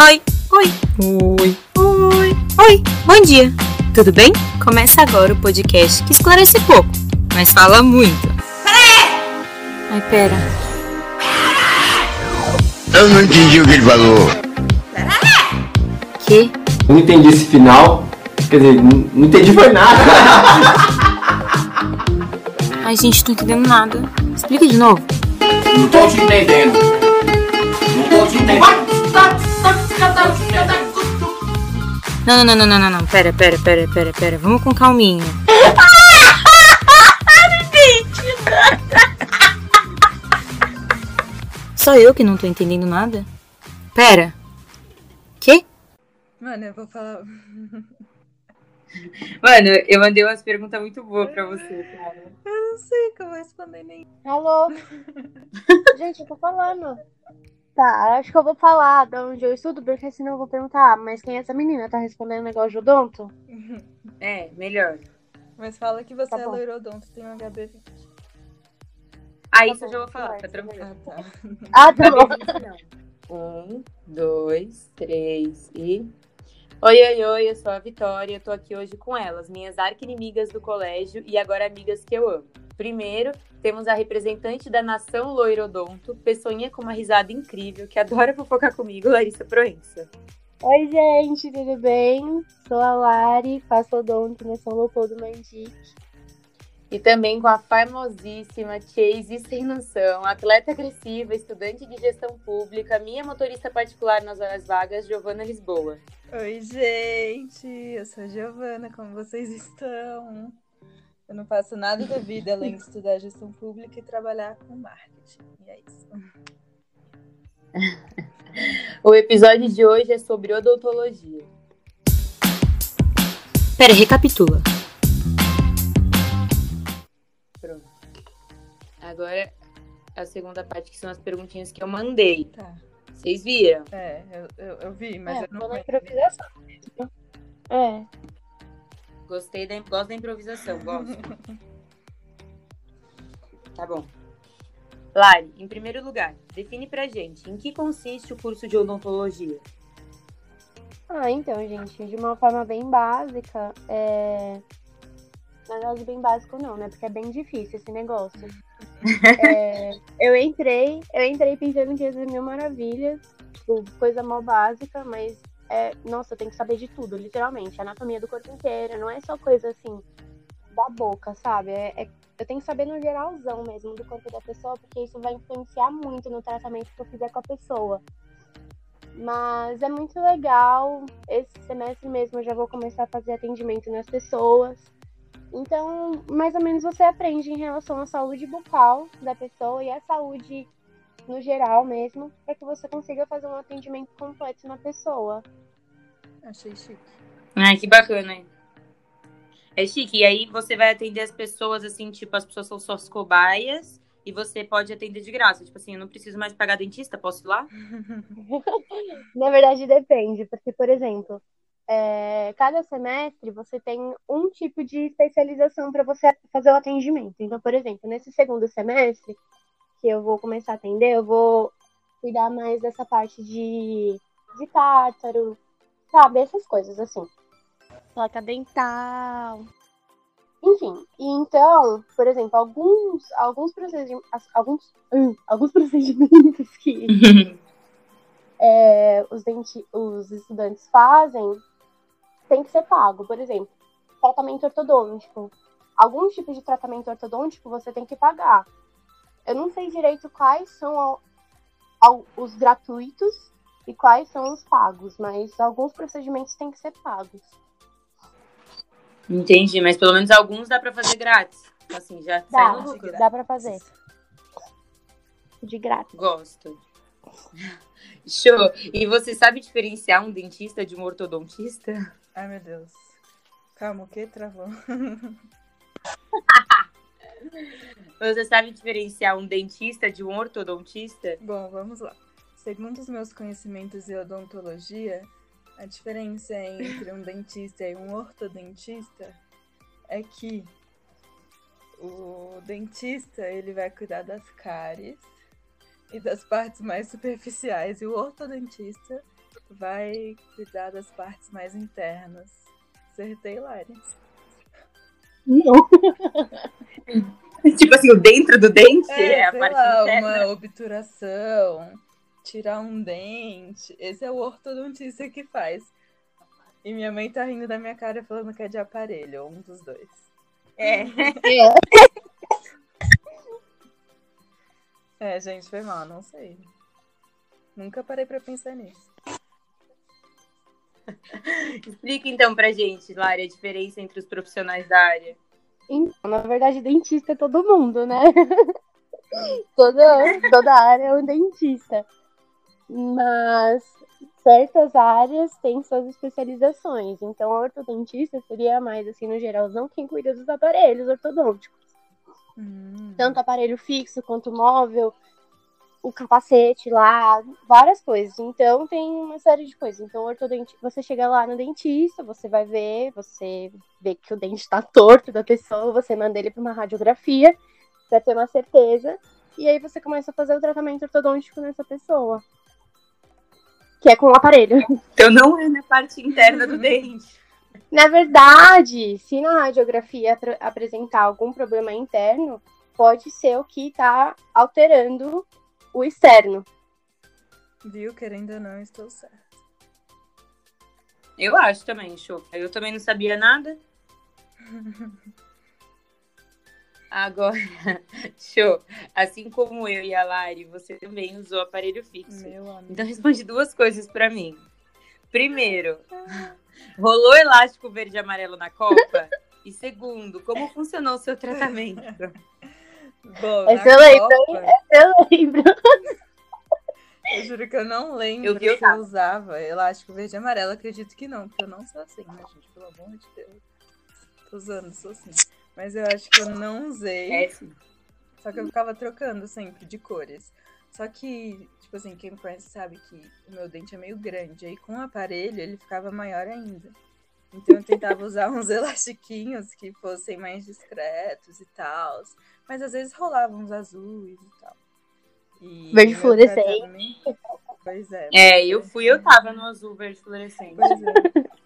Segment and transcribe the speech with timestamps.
[0.00, 0.20] Oi,
[0.50, 3.52] oi, oi, oi, oi, bom dia,
[3.94, 4.32] tudo bem?
[4.62, 6.88] Começa agora o podcast que esclarece pouco,
[7.32, 8.28] mas fala muito.
[9.92, 10.34] Ai, pera.
[12.92, 14.30] Eu não entendi o que ele falou.
[16.26, 16.50] Que?
[16.88, 18.04] Não entendi esse final.
[18.50, 20.00] Quer dizer, não não entendi foi nada.
[22.84, 24.02] Ai, gente, tô entendendo nada.
[24.34, 25.00] Explica de novo.
[25.78, 26.78] Não tô te entendendo.
[27.96, 28.83] Não tô te entendendo.
[32.26, 33.06] Não, não, não, não, não, não, não.
[33.06, 34.38] Pera, pera, pera, pera, pera.
[34.38, 35.24] Vamos com calminha.
[41.76, 43.26] Só eu que não tô entendendo nada?
[43.94, 44.32] Pera.
[45.38, 45.66] Que?
[46.40, 47.22] Mano, eu vou falar.
[49.42, 52.24] Mano, eu mandei umas perguntas muito boas pra você, cara.
[52.44, 54.06] Eu não sei como responder nem.
[54.24, 54.72] Alô?
[55.98, 56.98] Gente, eu tô falando.
[57.74, 60.92] Tá, acho que eu vou falar de onde eu estudo, porque senão eu vou perguntar,
[60.92, 61.88] ah, mas quem é essa menina?
[61.88, 63.28] Tá respondendo negócio de odonto?
[64.20, 64.98] É, melhor.
[65.56, 67.82] Mas fala que você Tá é loirodonto, tem um HB20.
[69.50, 70.84] Ah, isso bom, eu já vou falar, tá tranquilo.
[70.84, 71.24] Ah, tá.
[71.72, 72.28] Ah, tá bom.
[73.30, 76.06] Um, dois, três e.
[76.82, 80.50] Oi, oi, oi, eu sou a Vitória, eu tô aqui hoje com elas, minhas arqui-inimigas
[80.50, 82.44] do colégio e agora amigas que eu amo.
[82.76, 88.74] Primeiro, temos a representante da nação loirodonto, pessoinha com uma risada incrível, que adora fofocar
[88.74, 90.10] comigo, Larissa Proença.
[90.62, 92.42] Oi, gente, tudo bem?
[92.66, 95.94] Sou a Lari, faço odonto na São Leopoldo Mandique.
[96.90, 103.24] E também com a famosíssima Chase Sem Noção, atleta agressiva, estudante de gestão pública, minha
[103.24, 105.98] motorista particular nas horas vagas, Giovana Lisboa.
[106.32, 107.66] Oi, gente.
[107.66, 110.52] Eu sou a Giovana, como vocês estão?
[111.26, 115.40] Eu não faço nada da vida além de estudar gestão pública e trabalhar com marketing.
[115.66, 116.08] E é isso.
[119.02, 121.44] O episódio de hoje é sobre odontologia.
[123.76, 124.62] Pera, recapitula.
[127.60, 127.84] Pronto.
[129.02, 129.52] Agora
[130.16, 132.44] a segunda parte, que são as perguntinhas que eu mandei.
[132.44, 132.76] Tá.
[133.12, 133.84] Vocês viram?
[133.90, 135.90] É, eu, eu, eu vi, mas é, eu não na conheço.
[135.90, 137.10] improvisação mesmo.
[137.70, 138.04] É,
[139.26, 141.16] Gostei da, gosto da improvisação, gosto.
[143.74, 144.04] tá bom.
[145.14, 149.58] Lari, em primeiro lugar, define pra gente em que consiste o curso de odontologia.
[151.08, 154.60] Ah, então, gente, de uma forma bem básica, é...
[155.68, 156.88] Na verdade, bem básico não, né?
[156.88, 158.48] Porque é bem difícil esse negócio.
[159.46, 163.20] É, Eu entrei, eu entrei pensando que ia ser mil maravilhas,
[163.52, 165.38] tipo, coisa mal básica, mas
[165.70, 167.80] é, nossa, tem que saber de tudo, literalmente.
[167.80, 170.02] Anatomia do corpo inteiro, não é só coisa assim
[170.70, 171.70] da boca, sabe?
[171.70, 172.08] É, é-
[172.38, 175.90] eu tenho que saber no geralzão mesmo do corpo da pessoa, porque isso vai influenciar
[175.90, 178.02] muito no tratamento que eu fizer com a pessoa.
[179.16, 181.06] Mas é muito legal.
[181.28, 184.76] Esse semestre mesmo eu já vou começar a fazer atendimento nas pessoas.
[185.52, 190.00] Então, mais ou menos você aprende em relação à saúde bucal da pessoa e à
[190.00, 190.66] saúde
[191.26, 195.42] no geral mesmo, para que você consiga fazer um atendimento completo na pessoa.
[196.42, 196.98] Achei chique.
[197.56, 198.46] Ai, que bacana, hein?
[199.76, 200.18] É chique.
[200.18, 204.32] E aí você vai atender as pessoas, assim, tipo, as pessoas são suas cobaias e
[204.32, 205.64] você pode atender de graça.
[205.64, 207.66] Tipo assim, eu não preciso mais pagar dentista, posso ir lá?
[209.34, 211.42] Na verdade, depende, porque, por exemplo,
[211.88, 217.36] é, cada semestre você tem um tipo de especialização para você fazer o atendimento.
[217.38, 219.36] Então, por exemplo, nesse segundo semestre,
[220.04, 221.72] que eu vou começar a atender, eu vou
[222.20, 224.20] cuidar mais dessa parte de,
[224.58, 225.56] de tártaro,
[226.12, 226.40] sabe?
[226.40, 227.26] Essas coisas assim.
[228.12, 229.64] Placa dental.
[230.62, 237.06] Enfim, e então, por exemplo, alguns, alguns, procedimentos, alguns, hum, alguns procedimentos que
[238.60, 241.58] é, os, denti os estudantes fazem
[242.46, 243.26] tem que ser pago.
[243.26, 243.70] Por exemplo,
[244.20, 245.50] tratamento ortodôntico.
[245.96, 248.66] Alguns tipos de tratamento ortodôntico você tem que pagar.
[249.46, 251.22] Eu não sei direito quais são ao-
[252.00, 253.52] ao- os gratuitos
[253.86, 257.40] e quais são os pagos, mas alguns procedimentos têm que ser pagos.
[259.28, 261.62] Entendi, mas pelo menos alguns dá pra fazer grátis.
[261.94, 263.12] Assim, já Dá, sai no lucro.
[263.12, 263.78] dá pra fazer.
[265.62, 266.14] De grátis.
[266.14, 266.78] Gosto.
[268.26, 268.70] Show.
[268.92, 272.14] E você sabe diferenciar um dentista de um ortodontista?
[272.34, 272.90] Ai, meu Deus.
[273.76, 274.26] Calma, o que?
[274.26, 274.66] Travou.
[278.18, 281.36] Você sabe diferenciar um dentista de um ortodontista?
[281.40, 282.14] Bom, vamos lá.
[282.56, 285.22] Segundo os meus conhecimentos em odontologia,
[285.76, 289.34] a diferença entre um dentista e um ortodontista
[290.08, 290.64] é que
[291.98, 295.18] o dentista ele vai cuidar das cáries
[296.12, 299.22] e das partes mais superficiais e o ortodontista
[299.70, 302.50] vai cuidar das partes mais internas.
[303.10, 303.94] Acertei, Lari.
[305.46, 305.88] Não.
[307.76, 310.26] tipo assim, o dentro do dente é, É, a parte lá, interna.
[310.26, 311.92] uma obturação,
[312.42, 313.94] tirar um dente.
[313.98, 315.82] Esse é o ortodontista que faz.
[316.84, 319.60] E minha mãe tá rindo da minha cara falando que é de aparelho, ou um
[319.62, 320.08] dos dois.
[320.76, 321.02] É.
[321.02, 321.74] É.
[325.20, 326.58] É, gente, foi mal, não sei.
[327.76, 329.13] Nunca parei pra pensar nisso.
[331.86, 335.36] Explica então pra gente, Lari, a diferença entre os profissionais da área.
[335.88, 338.22] Então, na verdade, dentista é todo mundo, né?
[339.76, 342.04] toda, toda área é um dentista.
[342.88, 343.82] Mas
[344.42, 347.20] certas áreas têm suas especializações.
[347.22, 351.84] Então, a ortodontista seria mais, assim, no geralzão, quem cuida dos aparelhos ortodônticos.
[352.56, 353.14] Hum.
[353.16, 355.12] Tanto aparelho fixo quanto móvel,
[356.04, 358.38] o capacete lá, várias coisas.
[358.38, 360.06] Então, tem uma série de coisas.
[360.06, 360.76] Então, o ortodenti...
[360.82, 363.72] você chega lá no dentista, você vai ver, você
[364.02, 367.56] vê que o dente tá torto da pessoa, você manda ele para uma radiografia
[368.10, 369.18] para ter uma certeza.
[369.56, 372.42] E aí você começa a fazer o tratamento ortodôntico nessa pessoa.
[374.02, 374.84] Que é com o aparelho.
[375.14, 377.40] Então não é na parte interna do dente.
[377.90, 382.60] Na verdade, se na radiografia apre- apresentar algum problema interno,
[382.94, 385.46] pode ser o que está alterando
[385.94, 386.64] o externo.
[387.84, 388.12] Viu?
[388.12, 389.32] Querendo ou não, estou certo.
[391.38, 392.44] Eu acho também, show.
[392.52, 393.78] Eu também não sabia nada.
[397.10, 397.58] Agora,
[398.36, 398.82] show.
[399.14, 402.42] Assim como eu e a Lari, você também usou aparelho fixo.
[402.42, 402.92] Meu amigo.
[402.92, 404.58] Então responde duas coisas pra mim.
[405.30, 405.98] Primeiro,
[406.98, 409.28] rolou elástico verde e amarelo na Copa?
[409.64, 412.02] E segundo, como funcionou o seu tratamento?
[413.40, 415.62] Bom, Essa eu lembro, Copa, Eu lembro.
[417.34, 420.38] eu juro que eu não lembro Eu vi, eu se eu usava elástico verde e
[420.38, 420.72] amarelo.
[420.72, 422.68] Acredito que não, porque eu não sou assim, né, gente?
[422.74, 423.62] Pelo amor de Deus.
[424.50, 425.30] Tô usando, sou assim.
[425.74, 427.32] Mas eu acho que eu não usei.
[427.32, 427.72] É, sim.
[428.38, 430.52] Só que eu ficava trocando sempre de cores.
[430.90, 433.16] Só que, tipo assim, quem me conhece sabe que
[433.48, 434.66] o meu dente é meio grande.
[434.66, 436.90] Aí com o aparelho ele ficava maior ainda.
[437.54, 442.22] Então eu tentava usar uns elastiquinhos que fossem mais discretos e tal.
[442.68, 444.76] Mas às vezes rolavam uns azuis e tal.
[445.62, 446.82] E Verde fluorescente.
[447.84, 448.30] Pois é.
[448.32, 450.74] É, eu fui, eu tava no azul verde fluorescente.
[450.74, 451.14] Pois é.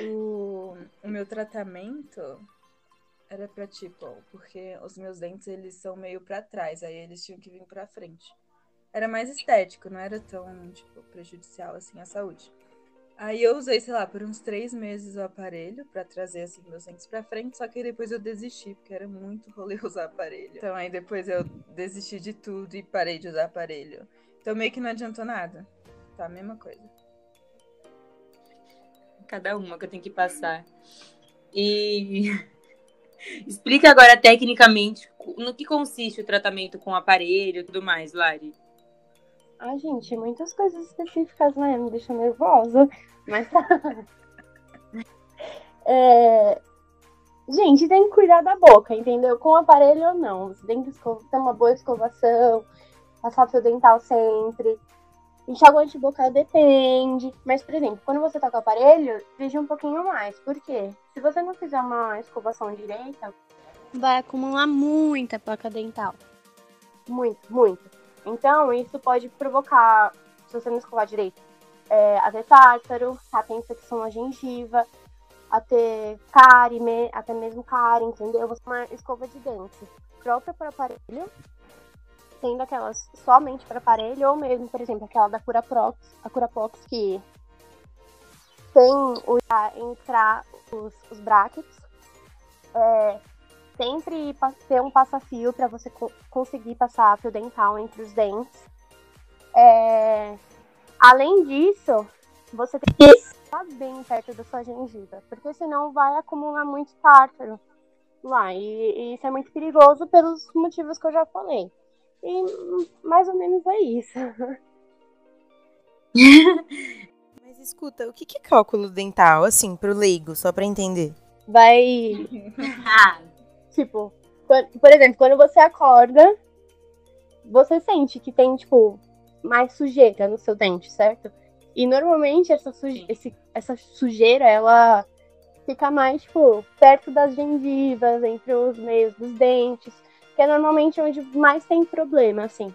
[0.00, 2.40] O, o meu tratamento
[3.28, 7.38] era pra tipo, porque os meus dentes eles são meio pra trás, aí eles tinham
[7.38, 8.32] que vir pra frente.
[8.90, 12.50] Era mais estético, não era tão tipo prejudicial assim à saúde.
[13.22, 16.86] Aí eu usei, sei lá, por uns três meses o aparelho pra trazer assim meus
[16.86, 20.50] dentes pra frente, só que depois eu desisti porque era muito rolê usar aparelho.
[20.56, 24.08] Então aí depois eu desisti de tudo e parei de usar aparelho.
[24.40, 25.64] Então meio que não adiantou nada.
[26.16, 26.82] Tá a mesma coisa.
[29.28, 30.64] Cada uma que eu tenho que passar.
[31.54, 32.28] E
[33.46, 35.08] explica agora tecnicamente
[35.38, 38.52] no que consiste o tratamento com aparelho e tudo mais, Lari.
[39.64, 41.78] Ah, gente, muitas coisas específicas, né?
[41.78, 42.88] Me deixa nervosa.
[43.26, 43.66] Mas tá.
[45.84, 46.62] É,
[47.48, 49.38] Gente, tem que cuidar da boca, entendeu?
[49.38, 50.48] Com aparelho ou não.
[50.48, 52.64] Você tem que ter uma boa escovação,
[53.20, 54.78] passar fio dental sempre.
[55.48, 57.32] Enxaguante bucal depende.
[57.44, 60.38] Mas, por exemplo, quando você tá com o aparelho, veja um pouquinho mais.
[60.40, 60.90] Por quê?
[61.12, 63.34] Se você não fizer uma escovação direita,
[63.92, 66.14] vai acumular muita placa dental.
[67.08, 67.90] Muito, muito.
[68.24, 70.12] Então, isso pode provocar,
[70.46, 71.40] se você não escovar direito,
[71.90, 74.86] é, a ter tártaro, a ter infecção na gengiva,
[75.50, 76.80] a ter cárie,
[77.12, 78.48] até mesmo cárie, entendeu?
[78.48, 79.86] Você uma escova de dente
[80.22, 81.30] própria para aparelho,
[82.40, 87.20] sendo aquelas somente para aparelho, ou mesmo, por exemplo, aquela da Curaprox, a Curaprox que
[88.72, 88.94] tem
[89.26, 89.38] o
[89.76, 91.76] entrar os, os brackets.
[92.74, 93.20] É,
[93.82, 94.34] sempre
[94.68, 98.64] ter um passa-fio para você co- conseguir passar fio dental entre os dentes.
[99.54, 100.36] É,
[100.98, 102.06] além disso,
[102.52, 107.58] você tem que estar bem perto da sua gengiva, porque senão vai acumular muito tártaro
[108.22, 108.54] lá.
[108.54, 111.70] E, e isso é muito perigoso pelos motivos que eu já falei.
[112.22, 112.44] E
[113.02, 114.18] mais ou menos é isso.
[117.42, 121.12] Mas escuta, o que é cálculo dental, assim, pro leigo, só pra entender?
[121.48, 122.14] Vai
[122.86, 123.20] Ah,
[123.72, 124.12] Tipo,
[124.46, 126.36] por exemplo, quando você acorda,
[127.44, 128.98] você sente que tem, tipo,
[129.42, 131.30] mais sujeira no seu dente, certo?
[131.74, 133.06] E normalmente essa, suje- Sim.
[133.08, 135.06] esse- essa sujeira, ela
[135.64, 139.94] fica mais, tipo, perto das gengivas, entre os meios dos dentes,
[140.36, 142.74] que é normalmente onde mais tem problema, assim.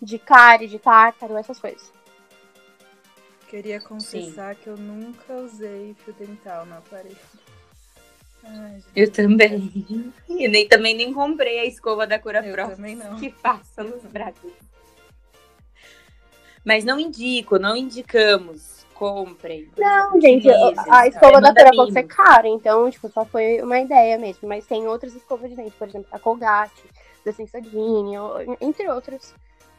[0.00, 1.92] De cárie, de tártaro, essas coisas.
[3.48, 7.16] Queria confessar que eu nunca usei fio dental no aparelho.
[8.94, 9.70] Eu também.
[10.28, 13.16] E nem, também nem comprei a escova da Cura Eu Pro também não.
[13.16, 14.52] que passa nos braços.
[16.64, 18.76] Mas não indico, não indicamos.
[18.92, 19.70] Comprem.
[19.76, 23.78] Não, gente, Utilizem, a escova da Manda Curabox é cara, então, tipo, só foi uma
[23.78, 24.48] ideia mesmo.
[24.48, 26.82] Mas tem outras escovas de dente, por exemplo, a Colgate,
[27.24, 28.14] da Sensodyne,
[28.58, 29.34] entre outras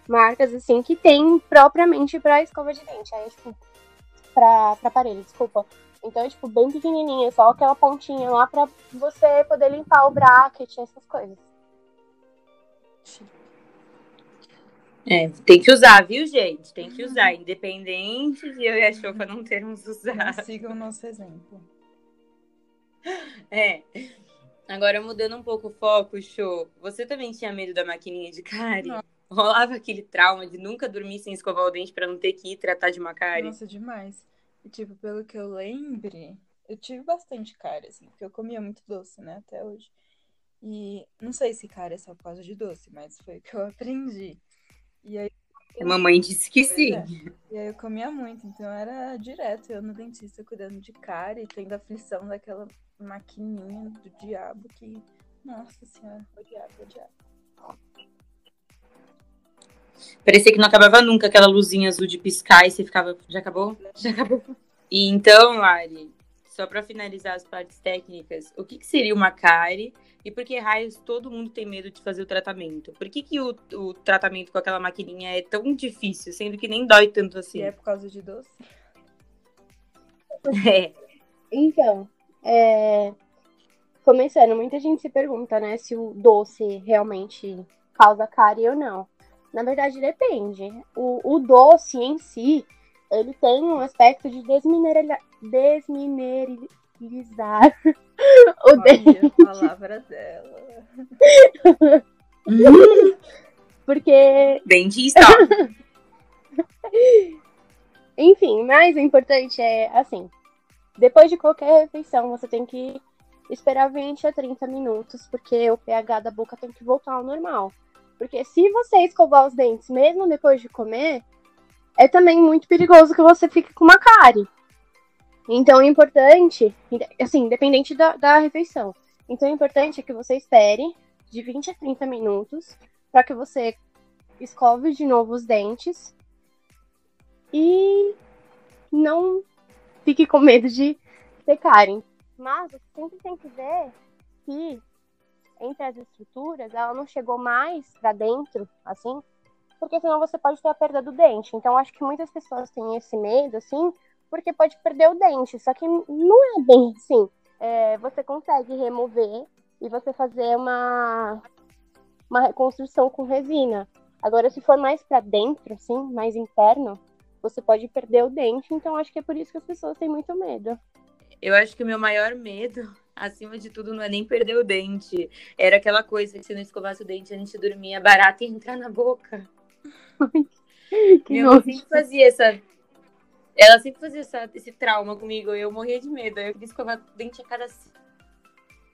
[0.08, 3.14] marcas, assim, que tem propriamente pra escova de dente.
[3.16, 3.56] Aí, tipo,
[4.36, 5.66] pra, pra aparelho, desculpa.
[6.04, 10.78] Então, é, tipo, bem pequenininha, só aquela pontinha lá pra você poder limpar o bracket,
[10.78, 11.38] essas coisas.
[15.10, 16.74] É, tem que usar, viu, gente?
[16.74, 20.44] Tem que usar, independente de eu e a Chofa não termos usado.
[20.44, 21.62] sigam o nosso exemplo.
[23.50, 23.84] É.
[24.68, 26.68] Agora, mudando um pouco o foco, show.
[26.82, 28.90] Você também tinha medo da maquininha de cárie?
[28.90, 29.02] Não.
[29.32, 32.58] Rolava aquele trauma de nunca dormir sem escovar o dente pra não ter que ir
[32.58, 33.48] tratar de uma cárie?
[33.48, 34.26] Nossa, demais.
[34.64, 36.38] E, tipo, pelo que eu lembre,
[36.68, 39.92] eu tive bastante cárie, assim, porque eu comia muito doce, né, até hoje.
[40.62, 43.54] E não sei se cárie é só por causa de doce, mas foi o que
[43.56, 44.38] eu aprendi.
[45.04, 45.32] E aí,
[45.80, 46.96] A mamãe disse que sim.
[46.96, 47.06] é.
[47.52, 51.48] e aí eu comia muito, então era direto eu no dentista cuidando de cárie, e
[51.48, 52.68] tendo a aflição daquela
[53.00, 55.02] maquininha do diabo que,
[55.46, 57.10] nossa senhora, odiava, odiava.
[60.24, 63.18] Parecia que não acabava nunca aquela luzinha azul de piscar e você ficava.
[63.28, 63.78] Já acabou?
[63.96, 64.44] Já acabou.
[64.90, 66.12] E então, Lari,
[66.48, 69.94] só pra finalizar as partes técnicas, o que, que seria uma cárie
[70.26, 72.92] e por que raios todo mundo tem medo de fazer o tratamento?
[72.94, 76.86] Por que, que o, o tratamento com aquela maquininha é tão difícil, sendo que nem
[76.86, 77.60] dói tanto assim?
[77.60, 78.50] E é por causa de doce?
[80.66, 80.94] É.
[81.52, 82.08] Então,
[82.44, 83.14] é,
[84.04, 89.08] começando, muita gente se pergunta, né, se o doce realmente causa cárie ou não.
[89.58, 90.72] Na verdade, depende.
[90.96, 92.64] O, o doce em si,
[93.12, 97.76] ele tem um aspecto de desminerali- desmineralizar
[98.66, 100.84] o dente, a palavra dela.
[103.84, 105.22] porque Dentista.
[108.16, 110.30] Enfim, mas o importante é assim:
[111.00, 113.02] depois de qualquer refeição, você tem que
[113.50, 117.74] esperar 20 a 30 minutos, porque o pH da boca tem que voltar ao normal.
[118.18, 121.24] Porque se você escovar os dentes mesmo depois de comer,
[121.98, 124.48] é também muito perigoso que você fique com uma cárie.
[125.50, 126.76] Então é importante,
[127.22, 128.94] assim, independente da, da refeição.
[129.30, 130.84] Então é importante que você espere
[131.30, 132.78] de 20 a 30 minutos
[133.12, 133.76] para que você
[134.40, 136.16] escove de novo os dentes
[137.52, 138.14] e
[138.92, 139.42] não
[140.04, 140.98] fique com medo de
[141.62, 142.04] cárie.
[142.38, 143.92] Mas sempre tem que ver
[144.46, 144.82] que
[145.62, 149.22] entre as estruturas ela não chegou mais pra dentro, assim,
[149.80, 151.56] porque senão você pode ter a perda do dente.
[151.56, 153.94] Então acho que muitas pessoas têm esse medo, assim,
[154.30, 155.60] porque pode perder o dente.
[155.60, 157.30] Só que não é bem assim.
[157.60, 159.46] É, você consegue remover
[159.82, 161.42] e você fazer uma,
[162.30, 163.88] uma reconstrução com resina.
[164.22, 167.00] Agora, se for mais pra dentro, assim, mais interno,
[167.42, 168.74] você pode perder o dente.
[168.74, 170.78] Então acho que é por isso que as pessoas têm muito medo.
[171.42, 174.64] Eu acho que o meu maior medo, acima de tudo, não é nem perder o
[174.64, 175.30] dente.
[175.58, 178.50] Era aquela coisa que se não escovasse o dente antes de dormir, a barata ia
[178.50, 179.48] entrar na boca.
[181.26, 181.64] Que mãe nojo.
[181.64, 182.60] sempre fazia essa.
[183.56, 185.54] Ela sempre fazia essa- esse trauma comigo.
[185.54, 186.40] Eu morria de medo.
[186.40, 187.68] Eu queria escovar o dente a cada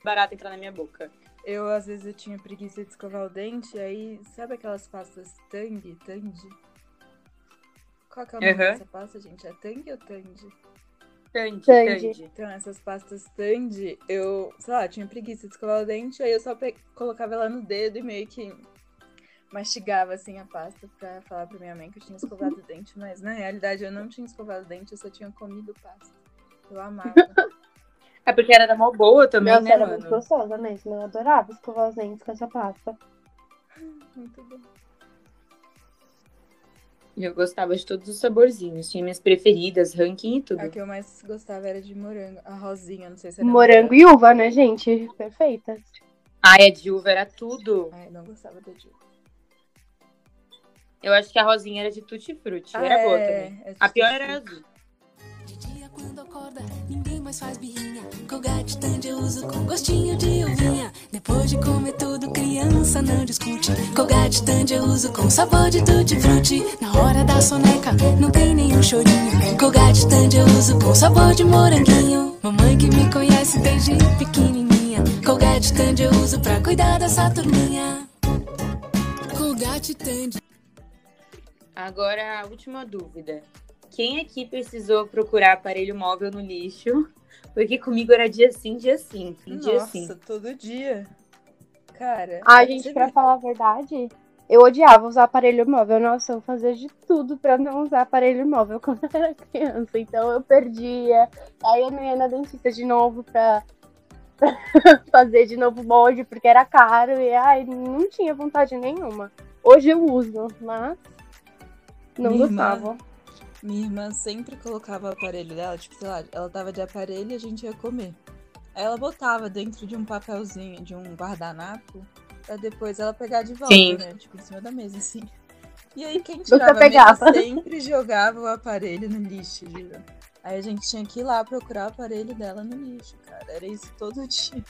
[0.03, 1.11] barata entrar na minha boca.
[1.45, 5.95] Eu, às vezes, eu tinha preguiça de escovar o dente, aí, sabe aquelas pastas Tang,
[6.05, 6.49] Tangy?
[8.09, 8.71] Qual que é o nome Aham.
[8.71, 9.45] dessa pasta, gente?
[9.45, 9.97] É Tang ou?
[9.97, 10.47] Tandy,
[11.33, 11.65] Tandy.
[11.65, 12.23] Tandy.
[12.23, 16.39] Então, essas pastas Tandy, eu, sei lá, tinha preguiça de escovar o dente, aí eu
[16.39, 18.55] só pe- colocava ela no dedo e meio que
[19.51, 22.97] mastigava, assim, a pasta pra falar pra minha mãe que eu tinha escovado o dente,
[22.97, 26.15] mas, na realidade, eu não tinha escovado o dente, eu só tinha comido pasta.
[26.69, 27.13] Eu amava.
[28.25, 30.15] É porque era da mó boa também, Nossa, né, era muito mano?
[30.15, 30.93] gostosa mesmo.
[30.93, 32.97] Eu adorava escovar os dentes com essa pasta.
[34.15, 34.61] Muito bom.
[37.15, 38.89] Eu gostava de todos os saborzinhos.
[38.89, 40.59] Tinha minhas preferidas, ranking e tudo.
[40.61, 42.39] A que eu mais gostava era de morango.
[42.43, 45.07] A rosinha, não sei se era Morango e uva, né, gente?
[45.15, 45.77] Perfeita.
[46.41, 47.89] Ai, a de uva era tudo.
[47.93, 48.89] Ai, não gostava da de
[51.03, 52.75] Eu acho que a rosinha era de tutti frutti.
[52.75, 53.61] era boa também.
[53.65, 54.63] é A pior era azul.
[55.45, 57.02] De dia quando acorda, ninguém
[57.33, 58.03] mais faz birrinha.
[58.29, 60.91] Colgate Tandy eu uso com gostinho de uvinha.
[61.11, 63.71] Depois de comer tudo, criança não discute.
[63.95, 66.63] Colgate Tandy eu uso com sabor de tutti frutti.
[66.79, 69.57] Na hora da soneca, não tem nenhum chorinho.
[69.59, 72.37] Colgate Tandy eu uso com sabor de moranguinho.
[72.43, 75.03] Mamãe que me conhece desde pequenininha.
[75.25, 78.07] Colgate Tandy eu uso pra cuidar dessa turminha.
[79.37, 80.37] Colgate Tandy.
[81.75, 83.41] Agora, a última dúvida.
[83.89, 87.07] quem aqui precisou procurar aparelho móvel no lixo?
[87.53, 89.35] Porque comigo era dia sim, dia sim.
[89.45, 90.07] Dia Nossa, sim.
[90.25, 91.05] todo dia.
[91.93, 92.41] Cara.
[92.45, 93.11] Ai, você gente, pra vê.
[93.11, 94.09] falar a verdade,
[94.49, 95.99] eu odiava usar aparelho móvel.
[95.99, 99.97] Nossa, eu fazia de tudo pra não usar aparelho móvel quando eu era criança.
[99.99, 101.29] Então eu perdia.
[101.63, 103.63] Aí eu não ia na dentista de novo pra,
[104.37, 104.57] pra
[105.11, 107.19] fazer de novo molde, porque era caro.
[107.19, 109.31] E ai, não tinha vontade nenhuma.
[109.63, 110.97] Hoje eu uso, mas
[112.17, 112.97] não Minha gostava.
[113.63, 117.35] Minha irmã sempre colocava o aparelho dela, tipo, sei lá, ela tava de aparelho e
[117.35, 118.13] a gente ia comer.
[118.75, 122.05] Aí ela botava dentro de um papelzinho, de um guardanapo,
[122.45, 123.95] pra depois ela pegar de volta, Sim.
[123.95, 124.13] né?
[124.15, 125.23] Tipo, em cima da mesa, assim.
[125.95, 127.31] E aí quem tirava pegava.
[127.31, 130.03] mesmo sempre jogava o aparelho no lixo, juro.
[130.43, 133.45] Aí a gente tinha que ir lá procurar o aparelho dela no lixo, cara.
[133.47, 134.61] Era isso todo dia.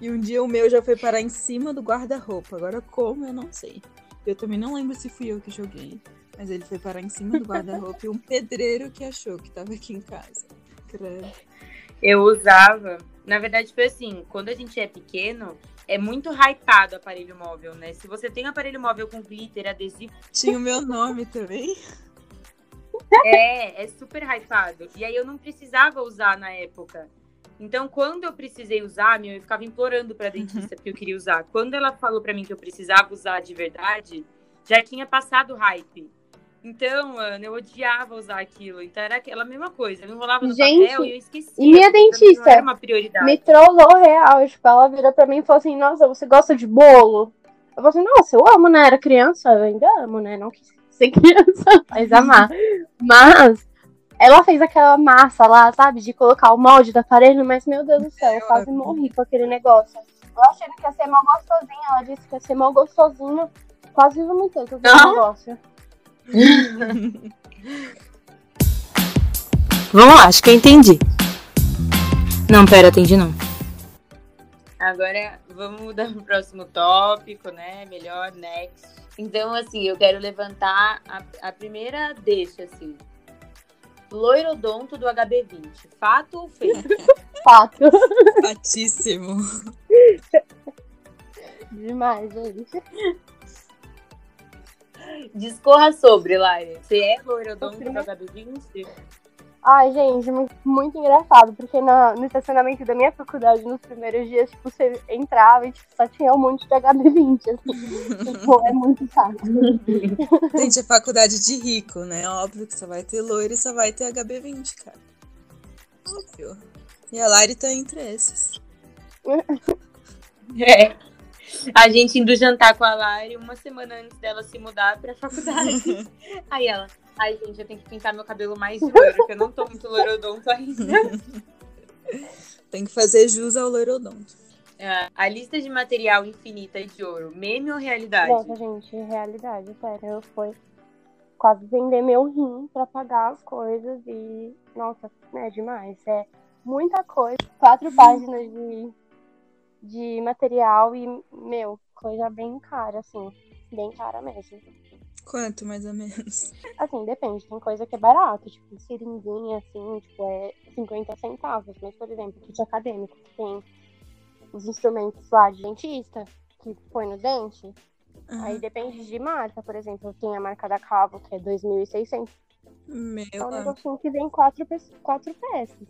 [0.00, 2.56] E um dia o meu já foi parar em cima do guarda-roupa.
[2.56, 3.82] Agora como, eu não sei.
[4.26, 6.00] Eu também não lembro se fui eu que joguei.
[6.38, 9.74] Mas ele foi parar em cima do guarda-roupa e um pedreiro que achou que tava
[9.74, 10.46] aqui em casa.
[10.86, 11.28] Credo.
[12.00, 12.98] Eu usava.
[13.26, 17.74] Na verdade, foi assim, quando a gente é pequeno, é muito hypado o aparelho móvel,
[17.74, 17.92] né?
[17.92, 21.76] Se você tem aparelho móvel com glitter, adesivo, Tinha o meu nome também.
[23.24, 24.88] é, é super hypado.
[24.94, 27.08] E aí eu não precisava usar na época.
[27.58, 31.42] Então, quando eu precisei usar, meu, eu ficava implorando pra dentista porque eu queria usar.
[31.42, 34.24] Quando ela falou pra mim que eu precisava usar de verdade,
[34.64, 36.08] já tinha passado o hype.
[36.62, 38.82] Então, Ana, eu odiava usar aquilo.
[38.82, 40.04] Então era aquela mesma coisa.
[40.04, 41.52] Eu enrolava no Gente, papel e eu esquecia.
[41.56, 42.44] e minha dentista?
[42.44, 43.24] Não era uma prioridade.
[43.24, 44.46] Me trollou real.
[44.46, 47.32] Tipo, ela virou pra mim e falou assim: Nossa, você gosta de bolo?
[47.76, 48.86] Eu falei assim: Nossa, eu amo, né?
[48.86, 50.36] Era criança, eu ainda amo, né?
[50.36, 52.50] Não quis ser criança, mas amar.
[53.00, 53.66] Mas
[54.18, 56.00] ela fez aquela massa lá, sabe?
[56.00, 59.22] De colocar o molde do aparelho, mas meu Deus do céu, eu quase morri com
[59.22, 59.98] aquele negócio.
[60.36, 61.80] Eu achei que ia ser mal gostosinho.
[61.90, 63.48] Ela disse que ia ser mal gostosinho.
[63.92, 65.58] Quase vomitei com aquele negócio.
[69.92, 70.98] Vamos lá, acho que eu entendi.
[72.50, 73.32] Não, pera, entendi não.
[74.78, 77.84] Agora vamos mudar pro próximo tópico, né?
[77.86, 78.86] Melhor, next.
[79.18, 82.96] Então, assim, eu quero levantar a, a primeira deixa, assim.
[84.12, 85.68] Loirodonto do HB20.
[85.98, 86.84] Fato ou fake?
[87.42, 87.90] Fato.
[88.42, 89.38] Fatíssimo.
[91.72, 92.82] Demais, gente.
[95.34, 96.78] Discorra sobre, Lari.
[96.82, 98.86] Você é do Primeiro- HB20?
[99.62, 104.48] Ai, gente, muito, muito engraçado, porque na- no estacionamento da minha faculdade, nos primeiros dias,
[104.48, 107.58] tipo, você entrava e tipo, só tinha um monte de HB20, assim.
[108.46, 109.36] tipo, é muito chato.
[110.58, 112.26] Gente, é faculdade de rico, né?
[112.28, 114.96] Óbvio que só vai ter loiro e só vai ter HB20, cara.
[116.06, 116.56] Óbvio.
[117.12, 118.60] E a Lari tá entre esses.
[120.58, 120.96] É.
[121.74, 126.08] A gente indo jantar com a Lari uma semana antes dela se mudar pra faculdade.
[126.50, 126.86] Aí ela,
[127.18, 129.64] ai gente, eu tenho que pintar meu cabelo mais de loiro, porque eu não tô
[129.66, 130.84] muito loirodonto ainda.
[132.70, 134.36] Tem que fazer jus ao loirodonto.
[134.80, 138.30] Ah, A lista de material infinita de ouro, meme ou realidade?
[138.30, 140.52] Nossa, gente, realidade, sério, eu fui
[141.36, 145.96] quase vender meu rim pra pagar as coisas e, nossa, é demais.
[146.06, 146.26] É
[146.64, 148.92] muita coisa, quatro páginas de,
[149.82, 153.30] de material e, meu, coisa bem cara, assim,
[153.72, 154.60] bem cara mesmo.
[155.24, 156.52] Quanto, mais ou menos?
[156.78, 161.94] Assim, depende, tem coisa que é barato, tipo, seringuinha, assim, tipo, é 50 centavos, mas,
[161.94, 163.62] por exemplo, kit acadêmico, que tem
[164.52, 166.24] os instrumentos lá de dentista,
[166.62, 167.74] que põe no dente,
[168.30, 168.60] Aí Aham.
[168.60, 172.32] depende de marca, por exemplo, tem a marca da Cabo, que é 2.600.
[172.86, 174.66] Meu, É um negocinho que vem quatro,
[175.02, 175.88] quatro peças.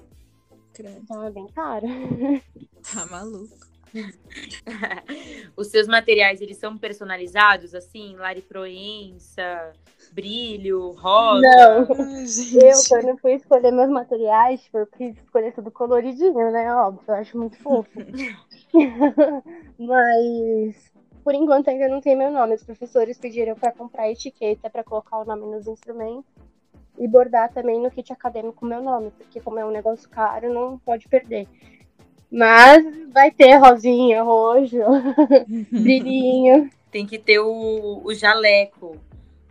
[0.72, 1.00] credo.
[1.02, 1.86] Então é bem caro.
[2.82, 3.67] Tá maluco.
[5.56, 8.16] Os seus materiais, eles são personalizados, assim?
[8.16, 9.72] Lari Proença,
[10.12, 11.40] brilho, rosa?
[11.40, 11.86] Não.
[11.90, 12.24] Ai,
[12.70, 16.72] Eu, quando fui escolher meus materiais, tipo, eu quis escolher tudo coloridinho, né?
[16.74, 17.90] Óbvio, eu acho muito fofo.
[19.78, 20.92] Mas,
[21.24, 22.54] por enquanto, ainda não tem meu nome.
[22.54, 26.24] Os professores pediram pra comprar etiqueta pra colocar o nome nos instrumentos.
[27.00, 30.52] E bordar também no kit acadêmico o meu nome, porque como é um negócio caro,
[30.52, 31.46] não pode perder.
[32.30, 34.76] Mas vai ter rosinha, roxo,
[35.70, 36.70] brilhinho.
[36.90, 38.96] Tem que ter o, o jaleco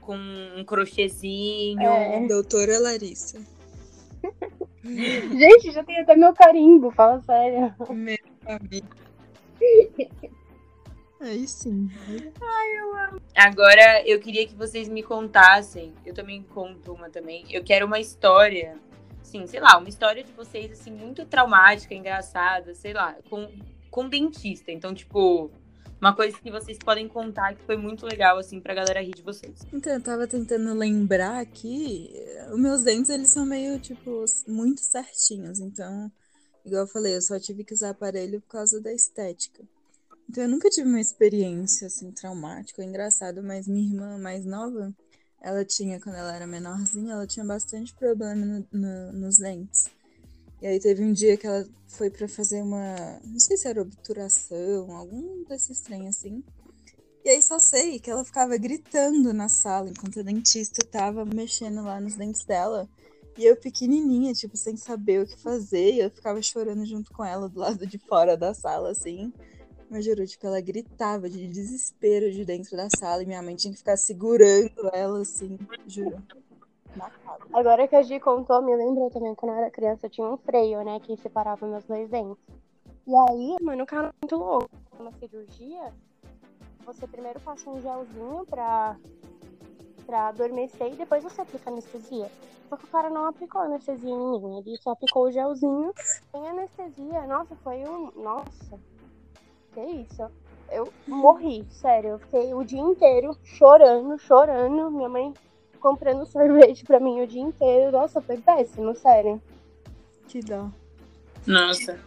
[0.01, 1.81] com um crochêzinho.
[1.81, 2.27] É.
[2.27, 3.41] Doutora Larissa.
[4.83, 7.73] Gente, já tem até meu carimbo, fala sério.
[7.89, 8.87] Meu amigo.
[11.19, 11.89] Aí sim.
[13.35, 15.93] Agora eu queria que vocês me contassem.
[16.05, 17.45] Eu também conto uma também.
[17.49, 18.77] Eu quero uma história,
[19.27, 23.49] assim, sei lá, uma história de vocês assim muito traumática, engraçada, sei lá, com
[23.89, 24.71] com dentista.
[24.71, 25.49] Então, tipo,
[25.99, 29.23] Uma coisa que vocês podem contar que foi muito legal, assim, pra galera rir de
[29.23, 29.59] vocês.
[29.73, 32.11] Então, eu tava tentando lembrar aqui,
[32.51, 36.11] os meus dentes, eles são meio, tipo, muito certinhos, então,
[36.63, 39.63] igual eu falei, eu só tive que usar aparelho por causa da estética.
[40.29, 44.93] Então, eu nunca tive uma experiência, assim, traumática ou engraçada, mas minha irmã mais nova,
[45.41, 49.89] ela tinha, quando ela era menorzinha, ela tinha bastante problema no, no, nos dentes.
[50.61, 53.19] E aí teve um dia que ela foi para fazer uma.
[53.23, 56.43] Não sei se era obturação, algum desses trem assim.
[57.23, 61.83] E aí só sei que ela ficava gritando na sala enquanto a dentista tava mexendo
[61.83, 62.89] lá nos dentes dela.
[63.37, 65.93] E eu pequenininha, tipo, sem saber o que fazer.
[65.93, 69.31] E eu ficava chorando junto com ela do lado de fora da sala, assim.
[69.89, 73.71] Mas juro, tipo, ela gritava de desespero de dentro da sala e minha mãe tinha
[73.71, 76.21] que ficar segurando ela, assim, juro.
[77.53, 80.37] Agora que a Gi contou, me lembrou também, quando eu era criança, eu tinha um
[80.37, 82.43] freio, né, que separava meus dois dentes.
[83.07, 84.69] E aí, mano, o cara é muito louco.
[84.99, 85.93] Na cirurgia,
[86.85, 88.97] você primeiro passa um gelzinho pra,
[90.05, 92.29] pra adormecer e depois você aplica anestesia.
[92.67, 95.93] Só que o cara não aplicou anestesia em mim, ele só aplicou o gelzinho.
[96.31, 98.11] Sem anestesia, nossa, foi um.
[98.15, 98.79] Nossa,
[99.77, 100.31] que isso?
[100.71, 102.11] Eu morri, sério.
[102.11, 104.89] Eu fiquei o dia inteiro chorando, chorando.
[104.89, 105.33] Minha mãe
[105.79, 107.91] comprando sorvete pra mim o dia inteiro.
[107.91, 109.41] Nossa, foi péssimo, sério.
[110.27, 110.69] Que dó.
[111.45, 111.99] Nossa.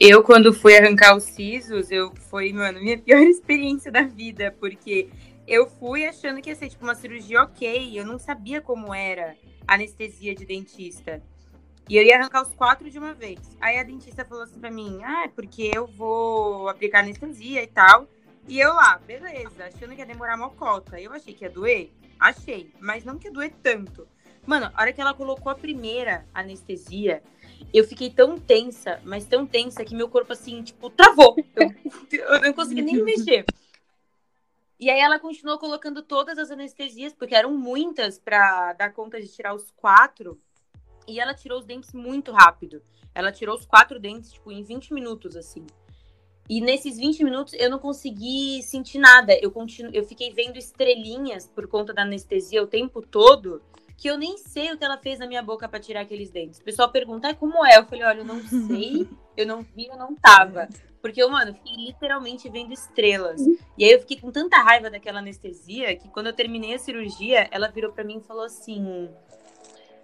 [0.00, 5.08] Eu, quando fui arrancar os sisos, eu foi, mano, minha pior experiência da vida, porque
[5.46, 9.36] eu fui achando que ia ser tipo uma cirurgia ok, eu não sabia como era
[9.66, 11.20] anestesia de dentista.
[11.88, 13.40] E eu ia arrancar os quatro de uma vez.
[13.60, 17.66] Aí a dentista falou assim pra mim: Ah, é porque eu vou aplicar anestesia e
[17.66, 18.06] tal.
[18.46, 21.00] E eu lá, beleza, achando que ia demorar uma cota.
[21.00, 21.90] Eu achei que ia doer.
[22.18, 24.06] Achei, mas não que doer tanto.
[24.46, 27.22] Mano, a hora que ela colocou a primeira anestesia,
[27.72, 31.36] eu fiquei tão tensa, mas tão tensa que meu corpo, assim, tipo, travou.
[32.10, 33.44] Eu, eu não consegui nem mexer.
[34.80, 39.28] E aí ela continuou colocando todas as anestesias, porque eram muitas para dar conta de
[39.28, 40.40] tirar os quatro.
[41.08, 42.82] E ela tirou os dentes muito rápido.
[43.14, 45.66] Ela tirou os quatro dentes, tipo, em 20 minutos, assim.
[46.48, 49.34] E nesses 20 minutos eu não consegui sentir nada.
[49.40, 53.60] Eu, continuo, eu fiquei vendo estrelinhas por conta da anestesia o tempo todo,
[53.96, 56.60] que eu nem sei o que ela fez na minha boca para tirar aqueles dentes.
[56.60, 57.76] O pessoal pergunta, ah, como é?
[57.76, 60.68] Eu falei, olha, eu não sei, eu não vi, eu não tava.
[61.02, 63.40] Porque eu, mano, fiquei literalmente vendo estrelas.
[63.76, 67.48] E aí eu fiquei com tanta raiva daquela anestesia que quando eu terminei a cirurgia,
[67.50, 69.08] ela virou para mim e falou assim: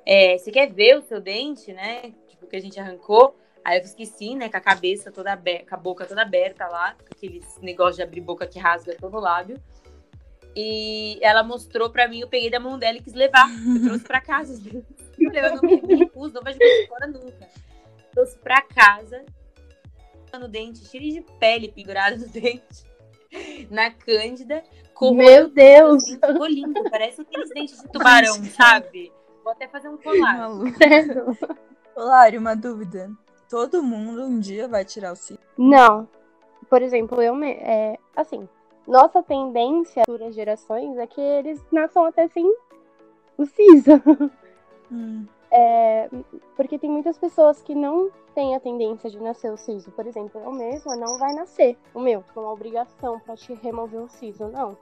[0.06, 2.12] é, Você quer ver o seu dente, né?
[2.28, 3.36] Tipo, que a gente arrancou?
[3.64, 6.94] Aí eu esqueci, né, com a cabeça toda aberta, com a boca toda aberta lá,
[6.94, 9.58] com aqueles negócio de abrir boca que rasga todo o lábio.
[10.54, 13.48] E ela mostrou pra mim, eu peguei da mão dela e quis levar.
[13.50, 14.62] Eu trouxe pra casa.
[15.16, 17.48] Eu falei, eu não me, recuso, não vai jogar fora nunca.
[18.12, 19.24] Trouxe pra casa,
[20.38, 22.84] no dente, cheio de pele pendurada no dente,
[23.70, 24.62] na cândida.
[25.00, 26.04] Meu Deus!
[26.04, 29.12] Assim, ficou lindo, parece aqueles dentes de tubarão, sabe?
[29.44, 30.48] Vou até fazer um colar.
[31.94, 33.10] Lário, uma dúvida
[33.54, 35.38] todo mundo um dia vai tirar o siso?
[35.56, 36.08] Não.
[36.68, 38.48] Por exemplo, eu me, é, assim,
[38.84, 42.44] nossa tendência futuras gerações é que eles nasçam até sem
[43.38, 43.92] o siso.
[44.90, 45.24] Hum.
[45.50, 46.10] É,
[46.56, 49.90] porque tem muitas pessoas que não têm a tendência de nascer o siso.
[49.92, 54.02] Por exemplo, eu mesma não vai nascer o meu, com uma obrigação para te remover
[54.02, 54.76] o siso, não.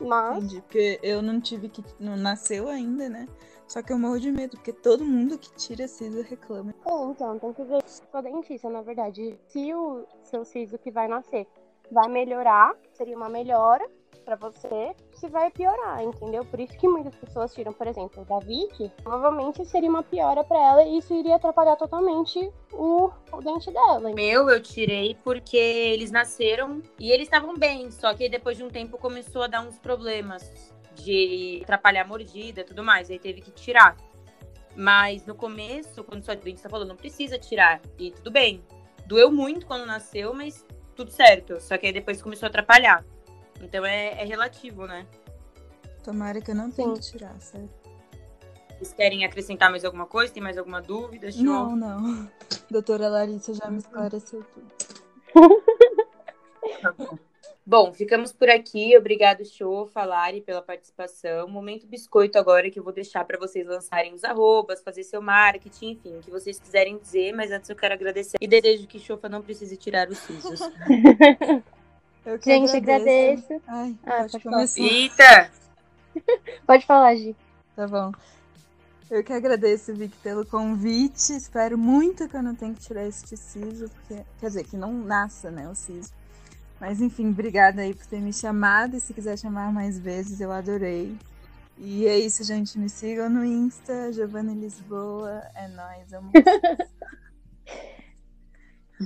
[0.00, 0.38] Mas.
[0.38, 1.84] Entendi, porque eu não tive que.
[1.98, 3.26] Não nasceu ainda, né?
[3.72, 6.74] Só que eu morro de medo, porque todo mundo que tira siso reclama.
[6.84, 9.40] É, então, tem que ver com a dentista, na verdade.
[9.46, 11.46] Se o seu siso que vai nascer
[11.90, 13.88] vai melhorar, seria uma melhora
[14.26, 16.44] para você, se vai piorar, entendeu?
[16.44, 20.58] Por isso que muitas pessoas tiram, por exemplo, da Vicky, provavelmente seria uma piora para
[20.58, 24.12] ela e isso iria atrapalhar totalmente o, o dente dela.
[24.14, 28.68] Meu, eu tirei porque eles nasceram e eles estavam bem, só que depois de um
[28.68, 33.10] tempo começou a dar uns problemas de atrapalhar a mordida e tudo mais.
[33.10, 33.96] Aí teve que tirar.
[34.74, 37.80] Mas no começo, quando sua dentista falou, não precisa tirar.
[37.98, 38.62] E tudo bem.
[39.06, 40.64] Doeu muito quando nasceu, mas
[40.96, 41.60] tudo certo.
[41.60, 43.04] Só que aí depois começou a atrapalhar.
[43.60, 45.06] Então é, é relativo, né?
[46.02, 47.68] Tomara que eu não tenha que tirar, sério.
[48.70, 50.32] Vocês querem acrescentar mais alguma coisa?
[50.32, 51.30] Tem mais alguma dúvida?
[51.30, 51.44] Show?
[51.44, 52.28] Não, não.
[52.68, 54.66] Doutora Larissa já me esclareceu tudo.
[56.80, 57.16] tá bom.
[57.64, 58.96] Bom, ficamos por aqui.
[58.98, 61.46] Obrigado, Show, Falari, pela participação.
[61.46, 65.92] Momento biscoito agora que eu vou deixar para vocês lançarem os arrobas, fazer seu marketing,
[65.92, 67.32] enfim, o que vocês quiserem dizer.
[67.32, 70.58] Mas antes eu quero agradecer e desejo que Chofa não precise tirar os sisos.
[72.44, 73.44] Gente, agradeço.
[73.44, 73.62] agradeço.
[73.68, 74.80] Ai, ah, pode começar.
[74.80, 75.50] Eita!
[76.66, 77.36] pode falar, Gi.
[77.76, 78.12] Tá bom.
[79.08, 81.32] Eu que agradeço, Vic, pelo convite.
[81.32, 84.92] Espero muito que eu não tenha que tirar este siso, porque quer dizer, que não
[84.92, 86.12] nasça, né, o siso
[86.82, 88.96] Mas enfim, obrigada aí por ter me chamado.
[88.96, 91.16] E se quiser chamar mais vezes, eu adorei.
[91.78, 92.76] E é isso, gente.
[92.76, 95.42] Me sigam no Insta, Giovanna Lisboa.
[95.54, 96.32] É nóis, amo.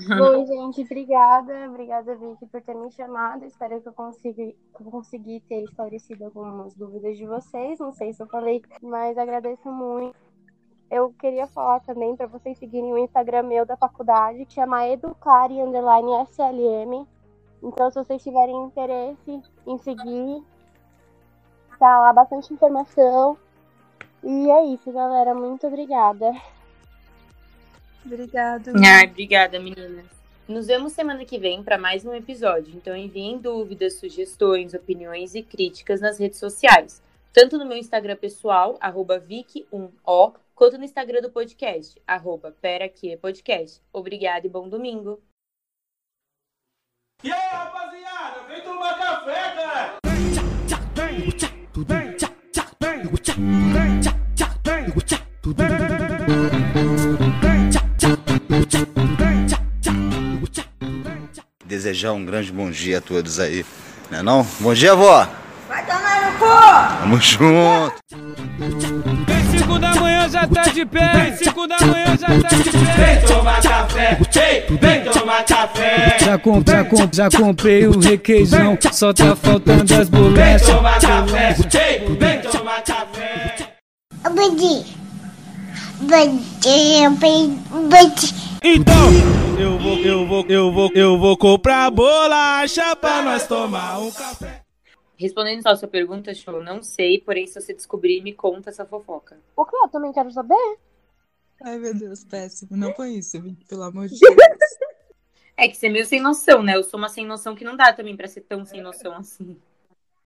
[0.08, 1.68] Bom, gente, obrigada.
[1.68, 3.44] Obrigada, Vicky, por ter me chamado.
[3.44, 7.78] Espero que eu consiga, que eu consegui ter esclarecido algumas dúvidas de vocês.
[7.78, 10.16] Não sei se eu falei, mas agradeço muito.
[10.90, 15.56] Eu queria falar também para vocês seguirem o Instagram meu da faculdade, que chama Educare
[15.58, 17.06] SLM.
[17.66, 20.40] Então, se vocês tiverem interesse em seguir,
[21.80, 23.36] tá lá bastante informação.
[24.22, 25.34] E é isso, galera.
[25.34, 26.32] Muito obrigada.
[28.04, 28.70] Obrigado.
[28.76, 30.06] Ai, obrigada, meninas.
[30.46, 32.72] Nos vemos semana que vem para mais um episódio.
[32.72, 37.02] Então enviem dúvidas, sugestões, opiniões e críticas nas redes sociais.
[37.32, 42.54] Tanto no meu Instagram pessoal, arroba Vic1O, quanto no Instagram do podcast, arroba
[43.20, 43.82] Podcast.
[43.92, 45.20] Obrigada e bom domingo.
[47.26, 49.96] E aí, rapaziada, vem tomar café, cara!
[61.64, 63.66] Desejar um grande bom dia a todos aí.
[64.08, 64.46] Não é não?
[64.60, 65.28] Bom dia, vó!
[65.66, 66.46] Vai tomar no cu!
[67.00, 68.45] Tamo junto!
[69.66, 72.70] Em 5 da manhã já tá de pé, em 5 da manhã já tá de
[72.70, 73.16] pé.
[73.16, 76.16] Vem tomar café, vem, vem tomar café.
[76.20, 80.68] Já, comp, já, comp, já comprei o requeijão, só tá faltando as Vem bolachas.
[80.68, 83.56] tomar café, vem, vem tomar café.
[84.22, 84.86] Bandi.
[86.00, 87.08] Bandi,
[87.88, 88.34] bandi.
[88.62, 89.10] Então,
[89.58, 94.65] eu vou, eu vou, eu vou, eu vou comprar bolacha pra nós tomar um café.
[95.16, 98.84] Respondendo só a sua pergunta, show, não sei, porém se você descobrir, me conta essa
[98.84, 99.38] fofoca.
[99.56, 100.78] O que eu também quero saber?
[101.62, 102.76] Ai, meu Deus, péssimo.
[102.76, 104.36] Não foi isso, Vicky, pelo amor de Deus.
[105.56, 106.76] É que você é meio sem noção, né?
[106.76, 109.56] Eu sou uma sem noção que não dá também pra ser tão sem noção assim.